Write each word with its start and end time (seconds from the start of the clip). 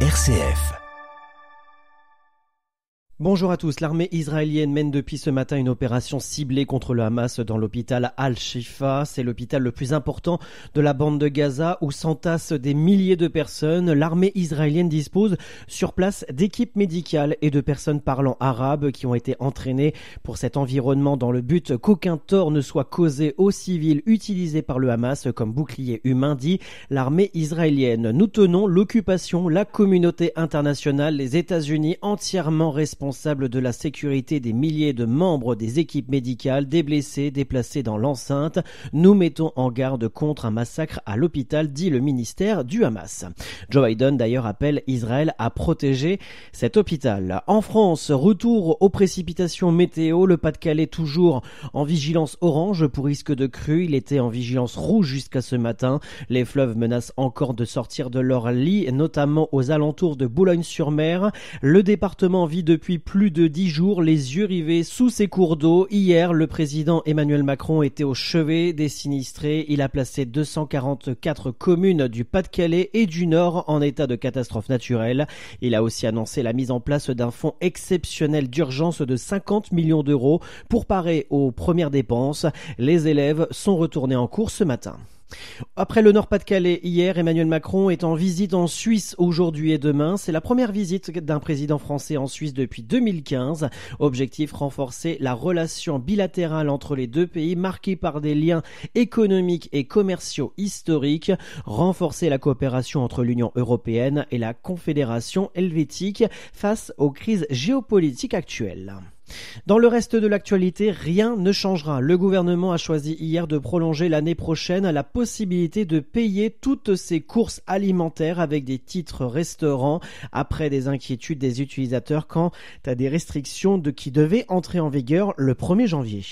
RCF. 0.00 0.85
Bonjour 3.18 3.50
à 3.50 3.56
tous. 3.56 3.80
L'armée 3.80 4.10
israélienne 4.12 4.74
mène 4.74 4.90
depuis 4.90 5.16
ce 5.16 5.30
matin 5.30 5.56
une 5.56 5.70
opération 5.70 6.20
ciblée 6.20 6.66
contre 6.66 6.92
le 6.92 7.02
Hamas 7.02 7.40
dans 7.40 7.56
l'hôpital 7.56 8.12
Al-Shifa. 8.18 9.04
C'est 9.06 9.22
l'hôpital 9.22 9.62
le 9.62 9.72
plus 9.72 9.94
important 9.94 10.38
de 10.74 10.82
la 10.82 10.92
bande 10.92 11.18
de 11.18 11.28
Gaza 11.28 11.78
où 11.80 11.90
s'entassent 11.90 12.52
des 12.52 12.74
milliers 12.74 13.16
de 13.16 13.26
personnes. 13.26 13.90
L'armée 13.90 14.32
israélienne 14.34 14.90
dispose 14.90 15.38
sur 15.66 15.94
place 15.94 16.26
d'équipes 16.30 16.76
médicales 16.76 17.38
et 17.40 17.50
de 17.50 17.62
personnes 17.62 18.02
parlant 18.02 18.36
arabe 18.38 18.90
qui 18.90 19.06
ont 19.06 19.14
été 19.14 19.34
entraînées 19.38 19.94
pour 20.22 20.36
cet 20.36 20.58
environnement 20.58 21.16
dans 21.16 21.32
le 21.32 21.40
but 21.40 21.74
qu'aucun 21.78 22.18
tort 22.18 22.50
ne 22.50 22.60
soit 22.60 22.84
causé 22.84 23.34
aux 23.38 23.50
civils 23.50 24.02
utilisés 24.04 24.60
par 24.60 24.78
le 24.78 24.90
Hamas 24.90 25.28
comme 25.34 25.54
bouclier 25.54 26.02
humain, 26.04 26.34
dit 26.34 26.60
l'armée 26.90 27.30
israélienne. 27.32 28.10
Nous 28.10 28.26
tenons 28.26 28.66
l'occupation, 28.66 29.48
la 29.48 29.64
communauté 29.64 30.32
internationale, 30.36 31.16
les 31.16 31.38
États-Unis 31.38 31.96
entièrement 32.02 32.72
responsables 32.72 33.05
responsable 33.06 33.48
de 33.48 33.60
la 33.60 33.70
sécurité 33.70 34.40
des 34.40 34.52
milliers 34.52 34.92
de 34.92 35.04
membres 35.04 35.54
des 35.54 35.78
équipes 35.78 36.08
médicales, 36.08 36.68
des 36.68 36.82
blessés 36.82 37.30
déplacés 37.30 37.84
dans 37.84 37.98
l'enceinte. 37.98 38.58
Nous 38.92 39.14
mettons 39.14 39.52
en 39.54 39.70
garde 39.70 40.08
contre 40.08 40.44
un 40.44 40.50
massacre 40.50 41.00
à 41.06 41.16
l'hôpital, 41.16 41.72
dit 41.72 41.88
le 41.88 42.00
ministère 42.00 42.64
du 42.64 42.84
Hamas. 42.84 43.24
Joe 43.70 43.86
Biden 43.86 44.16
d'ailleurs 44.16 44.44
appelle 44.44 44.82
Israël 44.88 45.36
à 45.38 45.50
protéger 45.50 46.18
cet 46.50 46.76
hôpital. 46.76 47.42
En 47.46 47.60
France, 47.60 48.10
retour 48.10 48.76
aux 48.82 48.88
précipitations 48.88 49.70
météo, 49.70 50.26
le 50.26 50.36
Pas-de-Calais 50.36 50.88
toujours 50.88 51.42
en 51.74 51.84
vigilance 51.84 52.36
orange 52.40 52.88
pour 52.88 53.04
risque 53.04 53.32
de 53.32 53.46
crue. 53.46 53.84
Il 53.84 53.94
était 53.94 54.18
en 54.18 54.30
vigilance 54.30 54.74
rouge 54.74 55.06
jusqu'à 55.06 55.42
ce 55.42 55.54
matin. 55.54 56.00
Les 56.28 56.44
fleuves 56.44 56.76
menacent 56.76 57.12
encore 57.16 57.54
de 57.54 57.64
sortir 57.64 58.10
de 58.10 58.18
leur 58.18 58.50
lit, 58.50 58.90
notamment 58.90 59.48
aux 59.52 59.70
alentours 59.70 60.16
de 60.16 60.26
Boulogne-sur-Mer. 60.26 61.30
Le 61.62 61.84
département 61.84 62.46
vit 62.46 62.64
depuis 62.64 62.95
plus 62.98 63.30
de 63.30 63.46
dix 63.46 63.68
jours 63.68 64.02
les 64.02 64.36
yeux 64.36 64.46
rivés 64.46 64.82
sous 64.82 65.10
ces 65.10 65.28
cours 65.28 65.56
d'eau. 65.56 65.86
Hier, 65.90 66.32
le 66.32 66.46
président 66.46 67.02
Emmanuel 67.06 67.42
Macron 67.42 67.82
était 67.82 68.04
au 68.04 68.14
chevet 68.14 68.72
des 68.72 68.88
sinistrés. 68.88 69.64
Il 69.68 69.82
a 69.82 69.88
placé 69.88 70.24
244 70.24 71.50
communes 71.50 72.08
du 72.08 72.24
Pas-de-Calais 72.24 72.90
et 72.94 73.06
du 73.06 73.26
Nord 73.26 73.64
en 73.68 73.80
état 73.82 74.06
de 74.06 74.16
catastrophe 74.16 74.68
naturelle. 74.68 75.26
Il 75.60 75.74
a 75.74 75.82
aussi 75.82 76.06
annoncé 76.06 76.42
la 76.42 76.52
mise 76.52 76.70
en 76.70 76.80
place 76.80 77.10
d'un 77.10 77.30
fonds 77.30 77.54
exceptionnel 77.60 78.48
d'urgence 78.48 79.02
de 79.02 79.16
50 79.16 79.72
millions 79.72 80.02
d'euros 80.02 80.40
pour 80.68 80.86
parer 80.86 81.26
aux 81.30 81.52
premières 81.52 81.90
dépenses. 81.90 82.46
Les 82.78 83.08
élèves 83.08 83.46
sont 83.50 83.76
retournés 83.76 84.16
en 84.16 84.26
cours 84.26 84.50
ce 84.50 84.64
matin. 84.64 84.96
Après 85.74 86.02
le 86.02 86.12
Nord-Pas-de-Calais 86.12 86.80
hier, 86.82 87.18
Emmanuel 87.18 87.46
Macron 87.46 87.90
est 87.90 88.04
en 88.04 88.14
visite 88.14 88.54
en 88.54 88.66
Suisse 88.66 89.14
aujourd'hui 89.18 89.72
et 89.72 89.78
demain. 89.78 90.16
C'est 90.16 90.32
la 90.32 90.40
première 90.40 90.72
visite 90.72 91.10
d'un 91.10 91.40
président 91.40 91.78
français 91.78 92.16
en 92.16 92.26
Suisse 92.26 92.54
depuis 92.54 92.82
2015. 92.82 93.68
Objectif 93.98 94.52
renforcer 94.52 95.16
la 95.20 95.34
relation 95.34 95.98
bilatérale 95.98 96.68
entre 96.68 96.94
les 96.96 97.06
deux 97.06 97.26
pays 97.26 97.56
marquée 97.56 97.96
par 97.96 98.20
des 98.20 98.34
liens 98.34 98.62
économiques 98.94 99.68
et 99.72 99.84
commerciaux 99.84 100.52
historiques, 100.56 101.32
renforcer 101.64 102.28
la 102.28 102.38
coopération 102.38 103.02
entre 103.02 103.22
l'Union 103.22 103.52
européenne 103.56 104.26
et 104.30 104.38
la 104.38 104.54
Confédération 104.54 105.50
helvétique 105.54 106.24
face 106.52 106.92
aux 106.98 107.10
crises 107.10 107.46
géopolitiques 107.50 108.34
actuelles. 108.34 108.96
Dans 109.66 109.78
le 109.78 109.88
reste 109.88 110.16
de 110.16 110.26
l'actualité, 110.26 110.90
rien 110.90 111.36
ne 111.36 111.52
changera. 111.52 112.00
Le 112.00 112.18
gouvernement 112.18 112.72
a 112.72 112.76
choisi 112.76 113.16
hier 113.18 113.46
de 113.46 113.58
prolonger 113.58 114.08
l'année 114.08 114.34
prochaine 114.34 114.88
la 114.90 115.04
possibilité 115.04 115.84
de 115.84 116.00
payer 116.00 116.50
toutes 116.50 116.94
ses 116.94 117.20
courses 117.20 117.62
alimentaires 117.66 118.40
avec 118.40 118.64
des 118.64 118.78
titres 118.78 119.26
restaurants 119.26 120.00
après 120.32 120.70
des 120.70 120.88
inquiétudes 120.88 121.38
des 121.38 121.62
utilisateurs 121.62 122.26
quant 122.26 122.52
à 122.86 122.94
des 122.94 123.08
restrictions 123.08 123.78
de 123.78 123.90
qui 123.90 124.10
devaient 124.10 124.44
entrer 124.48 124.80
en 124.80 124.88
vigueur 124.88 125.34
le 125.36 125.54
1er 125.54 125.86
janvier. 125.86 126.22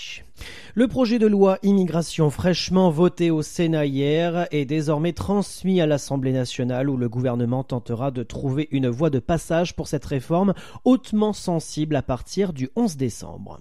Le 0.76 0.88
projet 0.88 1.20
de 1.20 1.28
loi 1.28 1.58
immigration 1.62 2.30
fraîchement 2.30 2.90
voté 2.90 3.30
au 3.30 3.42
Sénat 3.42 3.86
hier 3.86 4.48
est 4.50 4.64
désormais 4.64 5.12
transmis 5.12 5.80
à 5.80 5.86
l'Assemblée 5.86 6.32
nationale 6.32 6.90
où 6.90 6.96
le 6.96 7.08
gouvernement 7.08 7.62
tentera 7.62 8.10
de 8.10 8.24
trouver 8.24 8.66
une 8.72 8.88
voie 8.88 9.10
de 9.10 9.20
passage 9.20 9.76
pour 9.76 9.86
cette 9.86 10.04
réforme 10.04 10.52
hautement 10.84 11.32
sensible 11.32 11.94
à 11.94 12.02
partir 12.02 12.52
du 12.52 12.70
11 12.74 12.96
décembre. 12.96 13.60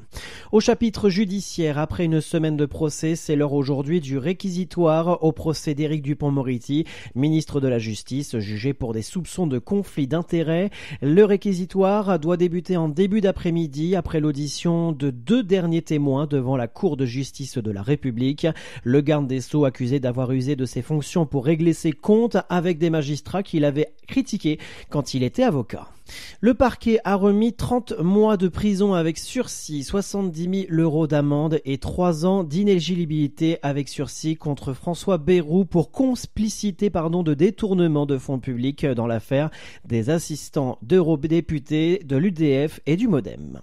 Au 0.51 0.59
chapitre 0.59 1.09
judiciaire, 1.09 1.77
après 1.77 2.05
une 2.05 2.19
semaine 2.19 2.57
de 2.57 2.65
procès, 2.65 3.15
c'est 3.15 3.35
l'heure 3.35 3.53
aujourd'hui 3.53 4.01
du 4.01 4.17
réquisitoire 4.17 5.23
au 5.23 5.31
procès 5.31 5.75
d'Éric 5.75 6.01
Dupont-Moretti, 6.01 6.85
ministre 7.13 7.61
de 7.61 7.67
la 7.67 7.77
Justice, 7.77 8.39
jugé 8.39 8.73
pour 8.73 8.93
des 8.93 9.03
soupçons 9.03 9.45
de 9.45 9.59
conflit 9.59 10.07
d'intérêts. 10.07 10.71
Le 11.03 11.25
réquisitoire 11.25 12.17
doit 12.17 12.37
débuter 12.37 12.75
en 12.75 12.89
début 12.89 13.21
d'après-midi 13.21 13.95
après 13.95 14.19
l'audition 14.19 14.91
de 14.91 15.11
deux 15.11 15.43
derniers 15.43 15.83
témoins 15.83 16.25
devant 16.25 16.57
la 16.63 16.69
Cour 16.69 16.95
de 16.95 17.05
justice 17.05 17.57
de 17.57 17.71
la 17.71 17.81
République. 17.81 18.47
Le 18.83 19.01
garde 19.01 19.27
des 19.27 19.41
Sceaux 19.41 19.65
accusé 19.65 19.99
d'avoir 19.99 20.31
usé 20.31 20.55
de 20.55 20.65
ses 20.65 20.81
fonctions 20.81 21.25
pour 21.25 21.43
régler 21.43 21.73
ses 21.73 21.91
comptes 21.91 22.37
avec 22.47 22.77
des 22.77 22.89
magistrats 22.89 23.43
qu'il 23.43 23.65
avait 23.65 23.93
critiqués 24.07 24.59
quand 24.89 25.13
il 25.13 25.23
était 25.23 25.43
avocat. 25.43 25.89
Le 26.39 26.53
parquet 26.53 26.99
a 27.03 27.15
remis 27.15 27.53
30 27.53 27.99
mois 27.99 28.37
de 28.37 28.47
prison 28.47 28.93
avec 28.93 29.17
sursis, 29.17 29.83
70 29.83 30.67
000 30.69 30.81
euros 30.81 31.07
d'amende 31.07 31.59
et 31.65 31.77
3 31.77 32.25
ans 32.25 32.43
d'inéligibilité 32.43 33.57
avec 33.61 33.89
sursis 33.89 34.35
contre 34.35 34.73
François 34.73 35.17
Bayrou 35.17 35.65
pour 35.65 35.91
complicité 35.91 36.89
pardon, 36.89 37.23
de 37.23 37.33
détournement 37.33 38.05
de 38.05 38.17
fonds 38.17 38.39
publics 38.39 38.85
dans 38.85 39.07
l'affaire 39.07 39.49
des 39.85 40.09
assistants 40.09 40.77
d'eurodéputés 40.81 41.99
de 42.05 42.17
l'UDF 42.17 42.79
et 42.85 42.95
du 42.95 43.07
Modem. 43.07 43.59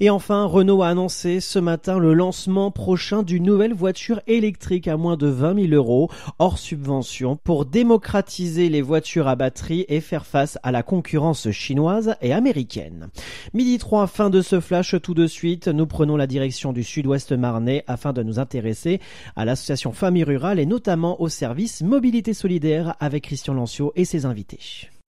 Et 0.00 0.10
enfin, 0.10 0.44
Renault 0.44 0.82
a 0.82 0.88
annoncé 0.88 1.40
ce 1.40 1.58
matin 1.58 1.98
le 1.98 2.12
lancement 2.12 2.70
prochain 2.70 3.22
d'une 3.22 3.44
nouvelle 3.44 3.72
voiture 3.72 4.20
électrique 4.26 4.88
à 4.88 4.96
moins 4.96 5.16
de 5.16 5.26
20 5.26 5.68
000 5.68 5.74
euros 5.74 6.10
hors 6.38 6.58
subvention 6.58 7.36
pour 7.36 7.64
démocratiser 7.64 8.68
les 8.68 8.82
voitures 8.82 9.28
à 9.28 9.36
batterie 9.36 9.86
et 9.88 10.00
faire 10.00 10.26
face 10.26 10.58
à 10.62 10.72
la 10.72 10.82
concurrence 10.82 11.50
chinoise 11.50 12.16
et 12.20 12.32
américaine. 12.32 13.08
Midi 13.54 13.78
3, 13.78 14.06
fin 14.06 14.30
de 14.30 14.42
ce 14.42 14.60
flash 14.60 14.94
tout 15.02 15.14
de 15.14 15.26
suite. 15.26 15.68
Nous 15.68 15.86
prenons 15.86 16.16
la 16.16 16.26
direction 16.26 16.72
du 16.72 16.84
sud-ouest 16.84 17.32
marnais 17.32 17.84
afin 17.86 18.12
de 18.12 18.22
nous 18.22 18.38
intéresser 18.38 19.00
à 19.34 19.44
l'association 19.44 19.92
Famille 19.92 20.24
Rurale 20.24 20.60
et 20.60 20.66
notamment 20.66 21.20
au 21.20 21.28
service 21.28 21.82
Mobilité 21.82 22.34
Solidaire 22.34 22.94
avec 23.00 23.24
Christian 23.24 23.54
Lancio 23.54 23.92
et 23.96 24.04
ses 24.04 24.26
invités. 24.26 24.90